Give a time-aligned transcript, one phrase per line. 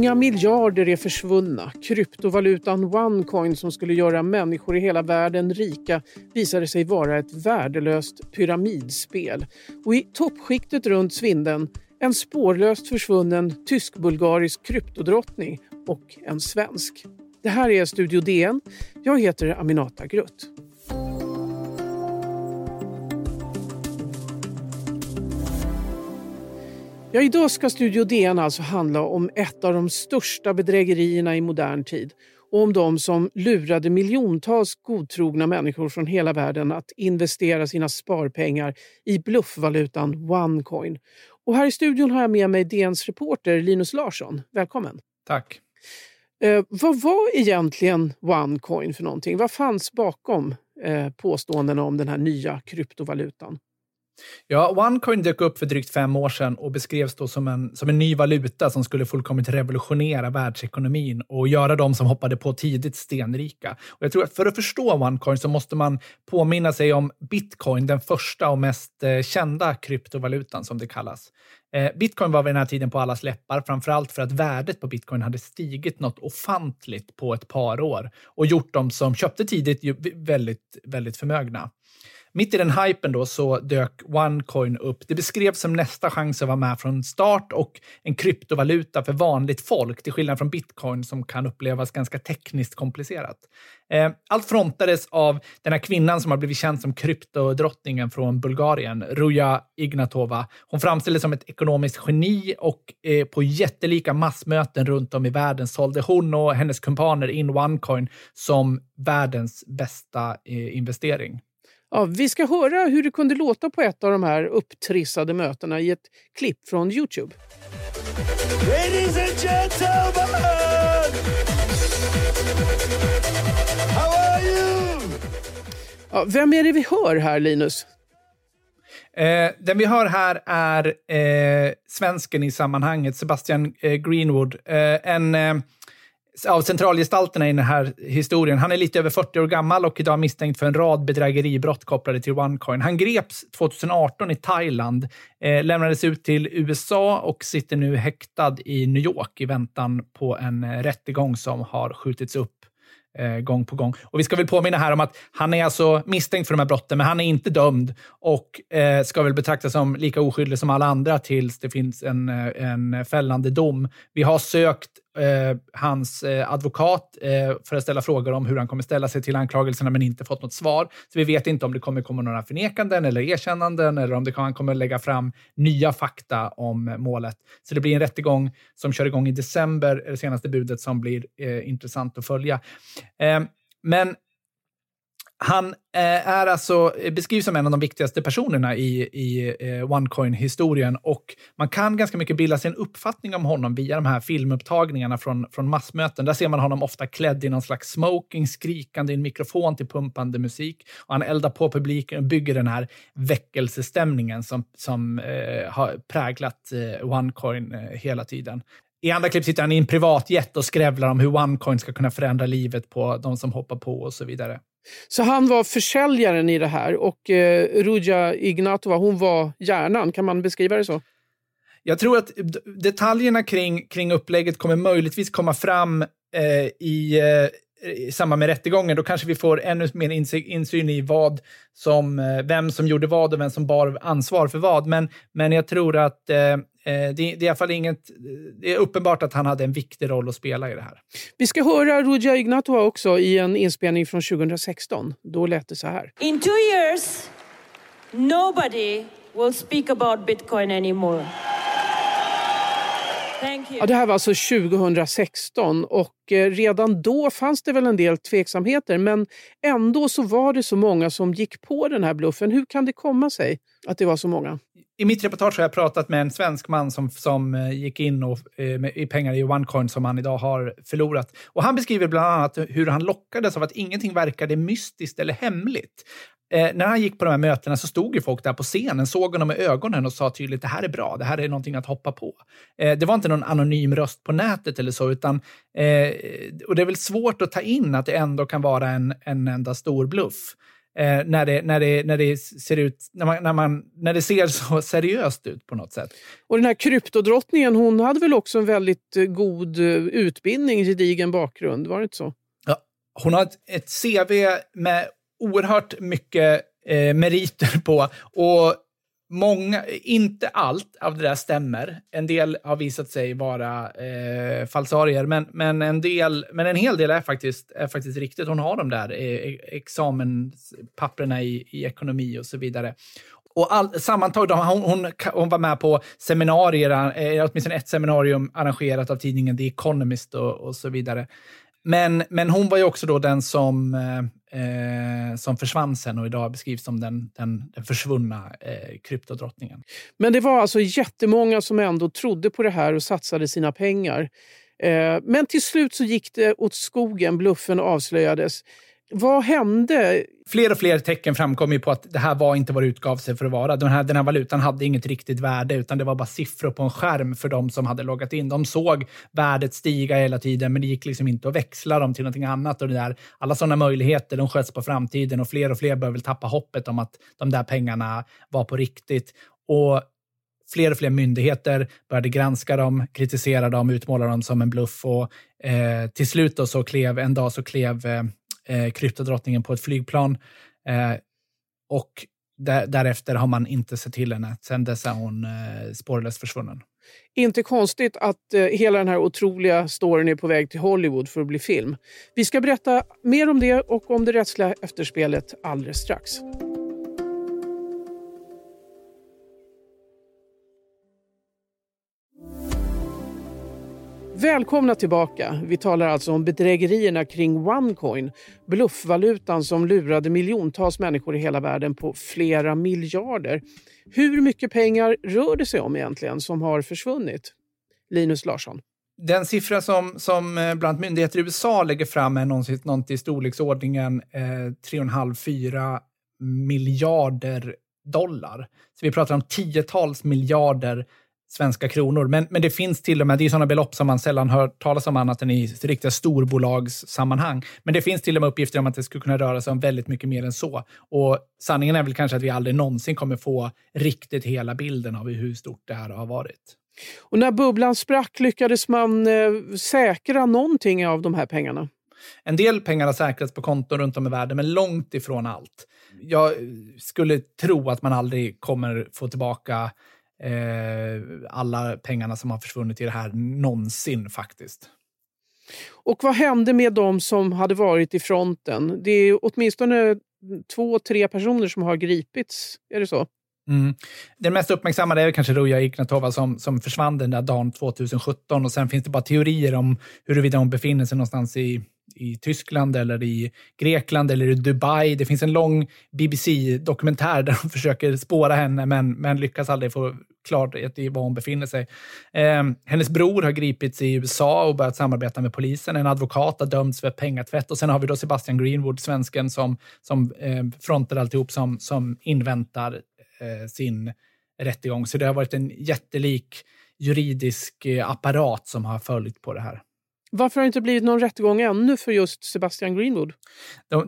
[0.00, 1.72] Många miljarder är försvunna.
[1.82, 6.02] Kryptovalutan Onecoin som skulle göra människor i hela världen rika
[6.34, 9.46] visade sig vara ett värdelöst pyramidspel.
[9.84, 11.68] Och i toppskiktet runt svindeln
[11.98, 17.04] en spårlöst försvunnen tysk-bulgarisk kryptodrottning och en svensk.
[17.42, 18.60] Det här är Studio DN.
[19.02, 20.48] Jag heter Aminata Grutt.
[27.12, 31.84] Ja, idag ska Studio DN alltså handla om ett av de största bedrägerierna i modern
[31.84, 32.12] tid
[32.50, 38.74] och om de som lurade miljontals godtrogna människor från hela världen att investera sina sparpengar
[39.04, 40.98] i bluffvalutan Onecoin.
[41.46, 44.42] Och här i studion har jag med mig DNs reporter Linus Larsson.
[44.52, 45.00] Välkommen!
[45.26, 45.60] Tack!
[46.44, 49.36] Eh, vad var egentligen Onecoin för någonting?
[49.36, 53.58] Vad fanns bakom eh, påståendena om den här nya kryptovalutan?
[54.46, 57.88] Ja, OneCoin dök upp för drygt fem år sedan och beskrevs då som en, som
[57.88, 62.96] en ny valuta som skulle fullkomligt revolutionera världsekonomin och göra de som hoppade på tidigt
[62.96, 63.76] stenrika.
[63.90, 65.98] Och jag tror att för att förstå OneCoin så måste man
[66.30, 71.32] påminna sig om bitcoin, den första och mest eh, kända kryptovalutan som det kallas.
[71.72, 74.86] Eh, bitcoin var vid den här tiden på allas läppar, framförallt för att värdet på
[74.86, 79.80] bitcoin hade stigit något ofantligt på ett par år och gjort de som köpte tidigt
[80.14, 81.70] väldigt, väldigt förmögna.
[82.32, 84.98] Mitt i den hypen då så dök OneCoin upp.
[85.08, 89.60] Det beskrevs som nästa chans att vara med från start och en kryptovaluta för vanligt
[89.60, 93.36] folk, till skillnad från bitcoin som kan upplevas ganska tekniskt komplicerat.
[93.92, 99.04] Eh, allt frontades av den här kvinnan som har blivit känd som kryptodrottningen från Bulgarien,
[99.10, 100.46] Ruja Ignatova.
[100.66, 105.68] Hon framställdes som ett ekonomiskt geni och eh, på jättelika massmöten runt om i världen
[105.68, 111.40] sålde hon och hennes kumpaner in OneCoin som världens bästa eh, investering.
[111.92, 115.80] Ja, vi ska höra hur det kunde låta på ett av de här upptrissade mötena
[115.80, 116.00] i ett
[116.38, 117.34] klipp från Youtube.
[118.68, 120.40] Ladies and gentlemen!
[123.94, 125.00] How are you?
[126.10, 127.86] Ja, vem är det vi hör här, Linus?
[129.16, 134.54] Eh, den vi hör här är eh, svensken i sammanhanget, Sebastian eh, Greenwood.
[134.64, 135.54] Eh, en eh,
[136.48, 138.58] av centralgestalterna i den här historien.
[138.58, 142.20] Han är lite över 40 år gammal och idag misstänkt för en rad bedrägeribrott kopplade
[142.20, 142.80] till OneCoin.
[142.80, 145.08] Han greps 2018 i Thailand,
[145.40, 150.38] eh, lämnades ut till USA och sitter nu häktad i New York i väntan på
[150.38, 152.60] en eh, rättegång som har skjutits upp
[153.18, 153.94] eh, gång på gång.
[154.02, 156.66] Och Vi ska väl påminna här om att han är alltså misstänkt för de här
[156.66, 160.70] brotten, men han är inte dömd och eh, ska väl betraktas som lika oskyldig som
[160.70, 163.88] alla andra tills det finns en, eh, en fällande dom.
[164.14, 168.68] Vi har sökt eh, hans eh, advokat eh, för att ställa frågor om hur han
[168.68, 170.88] kommer ställa sig till anklagelserna, men inte fått något svar.
[171.08, 174.32] Så vi vet inte om det kommer komma några förnekanden eller erkännanden eller om det
[174.32, 177.36] kan, han kommer lägga fram nya fakta om målet.
[177.62, 181.26] Så det blir en rättegång som kör igång i december, det senaste budet, som blir
[181.38, 182.60] eh, intressant att följa.
[183.18, 183.40] Eh,
[183.82, 184.14] men
[185.44, 189.92] han eh, är alltså, eh, beskrivs som en av de viktigaste personerna i, i eh,
[189.92, 191.24] OneCoin-historien och
[191.58, 195.46] man kan ganska mycket bilda sig en uppfattning om honom via de här filmupptagningarna från,
[195.52, 196.24] från massmöten.
[196.24, 199.86] Där ser man honom ofta klädd i någon slags smoking, skrikande i en mikrofon till
[199.86, 200.86] pumpande musik.
[201.06, 206.72] Och han eldar på publiken och bygger den här väckelsestämningen som, som eh, har präglat
[206.72, 208.62] eh, OneCoin eh, hela tiden.
[209.02, 212.10] I andra klipp sitter han i en privatjet och skrävlar om hur OneCoin ska kunna
[212.10, 214.60] förändra livet på de som hoppar på och så vidare.
[215.08, 220.24] Så han var försäljaren i det här och eh, Ruja Ignatova hon var hjärnan, kan
[220.24, 221.02] man beskriva det så?
[221.82, 222.30] Jag tror att
[222.82, 227.48] detaljerna kring, kring upplägget kommer möjligtvis komma fram eh, i, eh,
[227.82, 228.96] i samband med rättegången.
[228.96, 230.10] Då kanske vi får ännu mer
[230.50, 231.40] insyn i vad
[231.74, 234.86] som, eh, vem som gjorde vad och vem som bar ansvar för vad.
[234.86, 238.10] Men, men jag tror att eh, Eh, det, det, är i alla fall inget,
[238.60, 240.98] det är uppenbart att han hade en viktig roll att spela i det här.
[241.38, 245.14] Vi ska höra Ruja Ignatova också i en inspelning från 2016.
[245.22, 246.12] Då lät det så här.
[246.20, 247.30] In two years,
[248.10, 251.26] nobody will speak about bitcoin anymore.
[253.78, 258.18] Ja, det här var alltså 2016 och eh, redan då fanns det väl en del
[258.18, 259.26] tveksamheter men
[259.66, 262.50] ändå så var det så många som gick på den här bluffen.
[262.50, 264.58] Hur kan det komma sig att det var så många?
[265.00, 268.22] I mitt reportage har jag pratat med en svensk man som, som eh, gick in
[268.22, 271.36] och, eh, med, i pengar i OneCoin som han idag har förlorat.
[271.46, 276.04] Och Han beskriver bland annat hur han lockades av att ingenting verkade mystiskt eller hemligt.
[276.52, 279.06] Eh, när han gick på de här mötena så stod ju folk där på scenen,
[279.06, 281.74] såg honom i ögonen och sa tydligt det här är bra, det här är någonting
[281.74, 282.32] att hoppa på.
[282.78, 285.36] Eh, det var inte någon anonym röst på nätet eller så, utan,
[285.76, 286.10] eh,
[286.68, 289.48] och det är väl svårt att ta in att det ändå kan vara en, en
[289.48, 290.54] enda stor bluff.
[290.98, 294.22] Eh, när, det, när, det, när det ser ut, när, man, när, man, när det
[294.22, 296.12] ser så seriöst ut på något sätt.
[296.46, 301.30] Och den här kryptodrottningen, hon hade väl också en väldigt eh, god eh, utbildning, gedigen
[301.30, 302.34] bakgrund, var det inte så?
[302.66, 302.76] Ja,
[303.22, 304.32] hon har ett, ett CV
[304.74, 305.08] med
[305.40, 308.08] oerhört mycket eh, meriter på.
[308.32, 308.74] Och
[309.32, 312.00] Många, inte allt av det där stämmer.
[312.10, 316.96] En del har visat sig vara eh, falsarier, men, men, en del, men en hel
[316.96, 318.48] del är faktiskt, är faktiskt riktigt.
[318.48, 322.94] Hon har de där eh, e-, examenspapperna i, i ekonomi och så vidare.
[323.54, 329.10] Och all, sammantaget, hon, hon, hon, var med på seminarier, eh, åtminstone ett seminarium arrangerat
[329.10, 331.26] av tidningen The Economist och, och så vidare.
[331.84, 336.26] Men, men hon var ju också då den som, eh, eh, som försvann sen och
[336.26, 339.82] idag beskrivs som den, den, den försvunna eh, kryptodrottningen.
[340.16, 344.28] Men det var alltså jättemånga som ändå trodde på det här och satsade sina pengar.
[344.82, 348.64] Eh, men till slut så gick det åt skogen, bluffen avslöjades.
[349.12, 350.24] Vad hände?
[350.48, 353.16] Fler och fler tecken framkom ju på att det här var inte vad det utgav
[353.16, 353.76] sig för att vara.
[353.76, 356.82] Den här, den här valutan hade inget riktigt värde, utan det var bara siffror på
[356.82, 358.48] en skärm för de som hade loggat in.
[358.48, 362.24] De såg värdet stiga hela tiden, men det gick liksom inte att växla dem till
[362.24, 362.82] någonting annat.
[362.82, 366.12] Och det där, alla sådana möjligheter de sköts på framtiden och fler och fler började
[366.12, 369.34] väl tappa hoppet om att de där pengarna var på riktigt.
[369.68, 370.02] Och
[370.72, 375.04] fler och fler myndigheter började granska dem, kritisera dem, utmåla dem som en bluff.
[375.04, 375.32] Och
[375.66, 378.22] eh, till slut då så klev, en dag så klev eh,
[378.68, 380.38] eh, kryptodrottningen på ett flygplan.
[380.88, 381.12] Eh,
[381.88, 382.26] och
[382.58, 384.56] där, därefter har man inte sett till henne.
[384.60, 386.82] Sen dess är hon eh, spårlöst försvunnen.
[387.34, 391.40] Inte konstigt att eh, hela den här otroliga storyn är på väg till Hollywood för
[391.40, 391.96] att bli film.
[392.34, 396.40] Vi ska berätta mer om det och om det rättsliga efterspelet alldeles strax.
[404.42, 405.60] Välkomna tillbaka.
[405.64, 408.30] Vi talar alltså om bedrägerierna kring OneCoin,
[408.66, 413.62] bluffvalutan som lurade miljontals människor i hela världen på flera miljarder.
[414.10, 417.52] Hur mycket pengar rör det sig om egentligen som har försvunnit?
[418.10, 418.80] Linus Larsson.
[419.22, 424.22] Den siffra som, som eh, bland myndigheter i USA lägger fram är någonting, i storleksordningen
[424.32, 426.00] eh, 3,5-4
[426.40, 428.66] miljarder dollar.
[429.00, 431.06] Så vi pratar om tiotals miljarder
[431.52, 432.26] svenska kronor.
[432.26, 434.68] Men, men det finns till och med, det är sådana belopp som man sällan hör
[434.68, 437.64] talas om annat än i riktiga storbolagssammanhang.
[437.82, 439.80] Men det finns till och med uppgifter om att det skulle kunna röra sig om
[439.80, 440.84] väldigt mycket mer än så.
[441.10, 445.28] Och sanningen är väl kanske att vi aldrig någonsin kommer få riktigt hela bilden av
[445.28, 446.76] hur stort det här har varit.
[447.20, 451.88] Och när bubblan sprack lyckades man eh, säkra någonting av de här pengarna?
[452.44, 455.86] En del pengar har säkrats på konton runt om i världen, men långt ifrån allt.
[456.22, 456.52] Jag
[456.98, 459.90] skulle tro att man aldrig kommer få tillbaka
[461.50, 464.90] alla pengarna som har försvunnit i det här någonsin faktiskt.
[466.04, 469.02] Och vad hände med de som hade varit i fronten?
[469.02, 470.16] Det är åtminstone
[470.74, 472.76] två, tre personer som har gripits.
[472.94, 473.26] Är det så?
[473.68, 473.94] Mm.
[474.38, 478.72] Den mest uppmärksammade är kanske Ruja Ignatova som, som försvann den där dagen 2017 och
[478.72, 479.96] sen finns det bara teorier om
[480.26, 481.82] huruvida hon befinner sig någonstans i
[482.14, 485.14] i Tyskland eller i Grekland eller i Dubai.
[485.14, 490.16] Det finns en lång BBC-dokumentär där de försöker spåra henne men, men lyckas aldrig få
[490.50, 491.86] klarhet i var hon befinner sig.
[492.32, 495.96] Eh, hennes bror har gripits i USA och börjat samarbeta med polisen.
[495.96, 499.76] En advokat har dömts för pengatvätt och sen har vi då Sebastian Greenwood, svensken, som,
[500.02, 502.92] som eh, frontar alltihop, som, som inväntar
[503.40, 504.12] eh, sin
[504.62, 505.06] rättegång.
[505.06, 506.64] Så det har varit en jättelik
[506.98, 509.82] juridisk eh, apparat som har följt på det här.
[510.32, 513.32] Varför har det inte blivit någon rättegång ännu för just Sebastian Greenwood?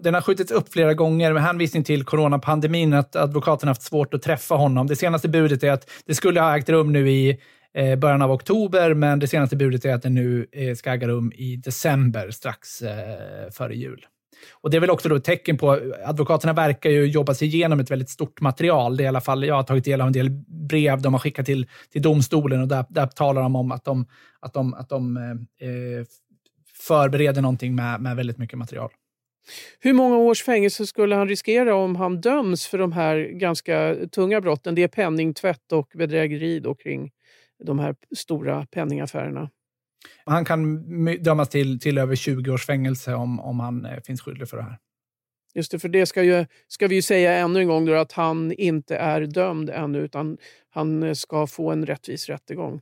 [0.03, 4.23] Den har skjutits upp flera gånger med hänvisning till coronapandemin, att advokaten haft svårt att
[4.23, 4.87] träffa honom.
[4.87, 7.39] Det senaste budet är att det skulle ha ägt rum nu i
[7.75, 11.09] eh, början av oktober, men det senaste budet är att det nu eh, ska äga
[11.09, 14.07] rum i december, strax eh, före jul.
[14.53, 17.81] Och Det är väl också då ett tecken på, advokaterna verkar ju jobba sig igenom
[17.81, 18.97] ett väldigt stort material.
[18.97, 20.31] Det är i alla fall, jag har tagit del av en del
[20.69, 24.07] brev de har skickat till, till domstolen och där, där talar de om att de,
[24.41, 26.05] att de, att de eh, eh
[26.89, 28.91] förbereder någonting med, med väldigt mycket material.
[29.81, 34.41] Hur många års fängelse skulle han riskera om han döms för de här ganska tunga
[34.41, 34.75] brotten?
[34.75, 37.11] Det är penningtvätt och bedrägeri då kring
[37.65, 39.51] de här stora penningaffärerna.
[40.25, 40.85] Han kan
[41.23, 44.63] dömas till, till över 20 års fängelse om, om han eh, finns skyldig för det
[44.63, 44.79] här.
[45.55, 48.13] Just det, för det ska, ju, ska vi ju säga ännu en gång då, att
[48.13, 50.39] han inte är dömd ännu utan
[50.71, 52.81] han eh, ska få en rättvis rättegång.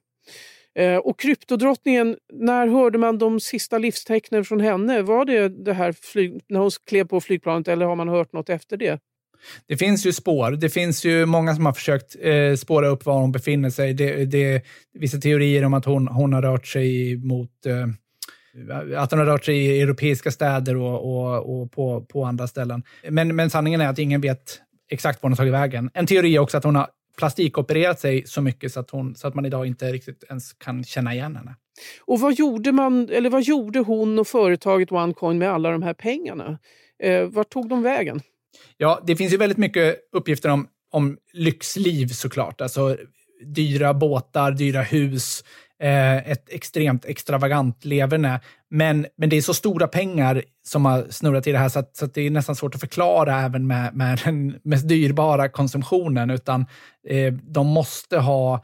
[0.74, 5.02] Eh, och kryptodrottningen, när hörde man de sista livstecknen från henne?
[5.02, 8.48] Var det, det här flyg, när hon klev på flygplanet eller har man hört något
[8.48, 9.00] efter det?
[9.66, 10.50] Det finns ju spår.
[10.50, 13.94] Det finns ju många som har försökt eh, spåra upp var hon befinner sig.
[13.94, 14.62] Det, det
[14.94, 17.86] vissa teorier om att hon, hon har rört sig mot eh,
[18.96, 22.82] att hon har rört sig i europeiska städer och, och, och på, på andra ställen.
[23.08, 25.90] Men, men sanningen är att ingen vet exakt var hon har tagit vägen.
[25.94, 29.28] En teori är också att hon har plastikopererat sig så mycket så att, hon, så
[29.28, 31.54] att man idag inte riktigt ens kan känna igen henne.
[32.00, 35.94] Och vad gjorde, man, eller vad gjorde hon och företaget OneCoin med alla de här
[35.94, 36.58] pengarna?
[37.02, 38.20] Eh, vart tog de vägen?
[38.76, 42.60] Ja, det finns ju väldigt mycket uppgifter om, om lyxliv såklart.
[42.60, 42.96] Alltså
[43.44, 45.44] dyra båtar, dyra hus,
[45.82, 48.40] eh, ett extremt extravagant leverne.
[48.70, 51.96] Men, men det är så stora pengar som har snurrat i det här så att,
[51.96, 56.30] så att det är nästan svårt att förklara även med, med den mest dyrbara konsumtionen.
[56.30, 56.66] Utan
[57.08, 58.54] eh, de måste ha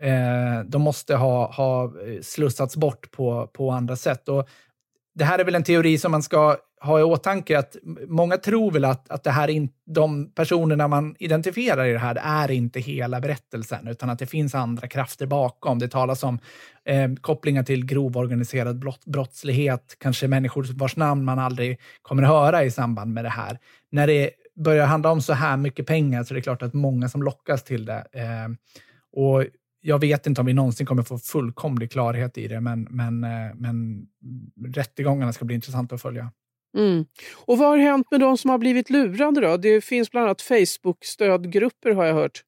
[0.00, 4.28] eh, de måste ha, ha slussats bort på, på andra sätt.
[4.28, 4.48] Och
[5.14, 7.76] det här är väl en teori som man ska ha i åtanke att
[8.08, 12.14] många tror väl att, att det här in, de personerna man identifierar i det här
[12.14, 15.78] det är inte hela berättelsen, utan att det finns andra krafter bakom.
[15.78, 16.38] Det talas om
[16.84, 22.64] eh, kopplingar till grov organiserad brott, brottslighet, kanske människor vars namn man aldrig kommer höra
[22.64, 23.58] i samband med det här.
[23.90, 27.08] När det börjar handla om så här mycket pengar så är det klart att många
[27.08, 28.04] som lockas till det.
[28.12, 28.48] Eh,
[29.12, 29.44] och
[29.80, 33.54] jag vet inte om vi någonsin kommer få fullkomlig klarhet i det, men, men, eh,
[33.54, 34.06] men
[34.74, 36.30] rättegångarna ska bli intressanta att följa.
[36.76, 37.04] Mm.
[37.46, 39.56] Och vad har hänt med de som har blivit lurade då?
[39.56, 42.42] Det finns bland annat Facebook-stödgrupper har jag hört.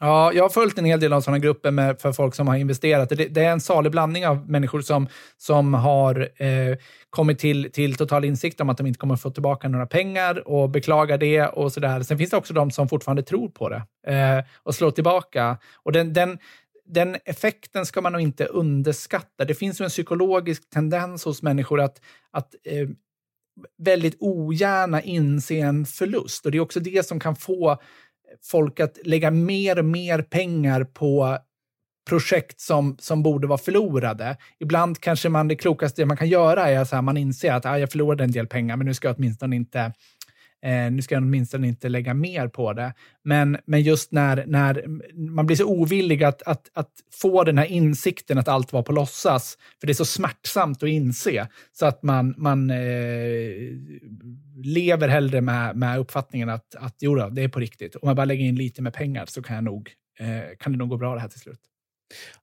[0.00, 2.56] Ja, jag har följt en hel del av sådana grupper med, för folk som har
[2.56, 3.08] investerat.
[3.08, 6.76] Det, det, är en salig blandning av människor som, som har eh,
[7.10, 10.48] kommit till, till total insikt om att de inte kommer att få tillbaka några pengar
[10.48, 12.02] och beklagar det och sådär.
[12.02, 15.58] Sen finns det också de som fortfarande tror på det eh, och slår tillbaka.
[15.82, 16.38] Och den, den,
[16.86, 19.44] den effekten ska man nog inte underskatta.
[19.44, 22.00] Det finns ju en psykologisk tendens hos människor att,
[22.30, 22.88] att eh,
[23.78, 26.46] väldigt ogärna inse en förlust.
[26.46, 27.78] Och det är också det som kan få
[28.42, 31.38] folk att lägga mer och mer pengar på
[32.08, 34.36] projekt som, som borde vara förlorade.
[34.60, 37.90] Ibland kanske man det klokaste man kan göra är att man inser att ah, jag
[37.90, 39.92] förlorade en del pengar, men nu ska jag åtminstone inte
[40.64, 42.94] Eh, nu ska jag åtminstone inte lägga mer på det.
[43.24, 44.84] Men, men just när, när
[45.14, 48.92] man blir så ovillig att, att, att få den här insikten att allt var på
[48.92, 52.76] låtsas, för det är så smärtsamt att inse, så att man, man eh,
[54.64, 57.96] lever hellre med, med uppfattningen att, att jo då, det är på riktigt.
[57.96, 60.78] Om jag bara lägger in lite med pengar så kan, jag nog, eh, kan det
[60.78, 61.60] nog gå bra det här till slut.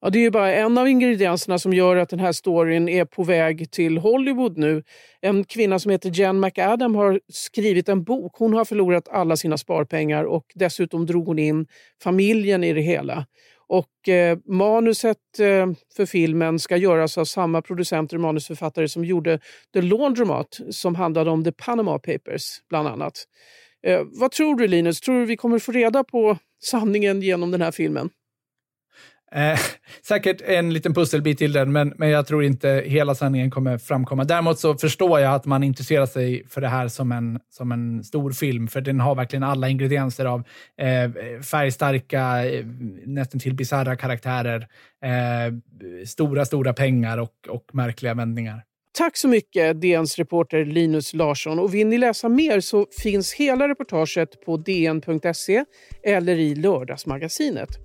[0.02, 3.24] Ja, det är bara en av ingredienserna som gör att den här storyn är på
[3.24, 4.84] väg till Hollywood nu.
[5.22, 8.36] En kvinna som heter Jen McAdam har skrivit en bok.
[8.38, 11.68] Hon har förlorat alla sina sparpengar och dessutom drog hon in
[12.04, 13.26] familjen i det hela.
[13.68, 19.40] Och eh, Manuset eh, för filmen ska göras av samma producenter och manusförfattare som gjorde
[19.74, 23.14] The Laundromat som handlade om The Panama Papers bland annat.
[23.88, 25.02] Eh, vad tror du Linus?
[25.02, 28.10] Tror du vi kommer få reda på sanningen genom den här filmen?
[29.36, 29.60] Eh,
[30.08, 34.24] säkert en liten pusselbit till den, men, men jag tror inte hela sanningen kommer framkomma.
[34.24, 38.04] Däremot så förstår jag att man intresserar sig för det här som en, som en
[38.04, 40.44] stor film, för den har verkligen alla ingredienser av
[40.82, 42.66] eh, färgstarka, eh,
[43.06, 44.68] nästan till bisarra karaktärer,
[45.06, 45.54] eh,
[46.06, 48.64] stora, stora pengar och, och märkliga vändningar.
[48.98, 51.60] Tack så mycket, DNs reporter Linus Larsson.
[51.60, 55.66] Och vill ni läsa mer så finns hela reportaget på dn.se
[56.04, 57.85] eller i Lördagsmagasinet.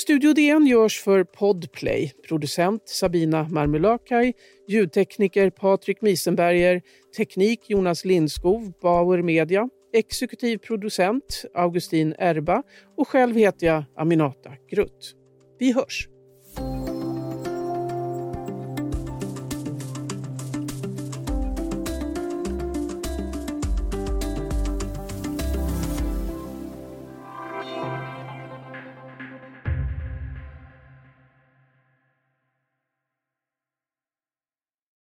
[0.00, 2.12] Studio DN görs för Podplay.
[2.28, 4.32] Producent Sabina Marmulakai,
[4.68, 6.82] ljudtekniker Patrik Misenberger,
[7.16, 12.62] teknik Jonas Lindskov, Bauer Media, exekutiv producent Augustin Erba
[12.96, 15.14] och själv heter jag Aminata Grutt.
[15.58, 16.08] Vi hörs!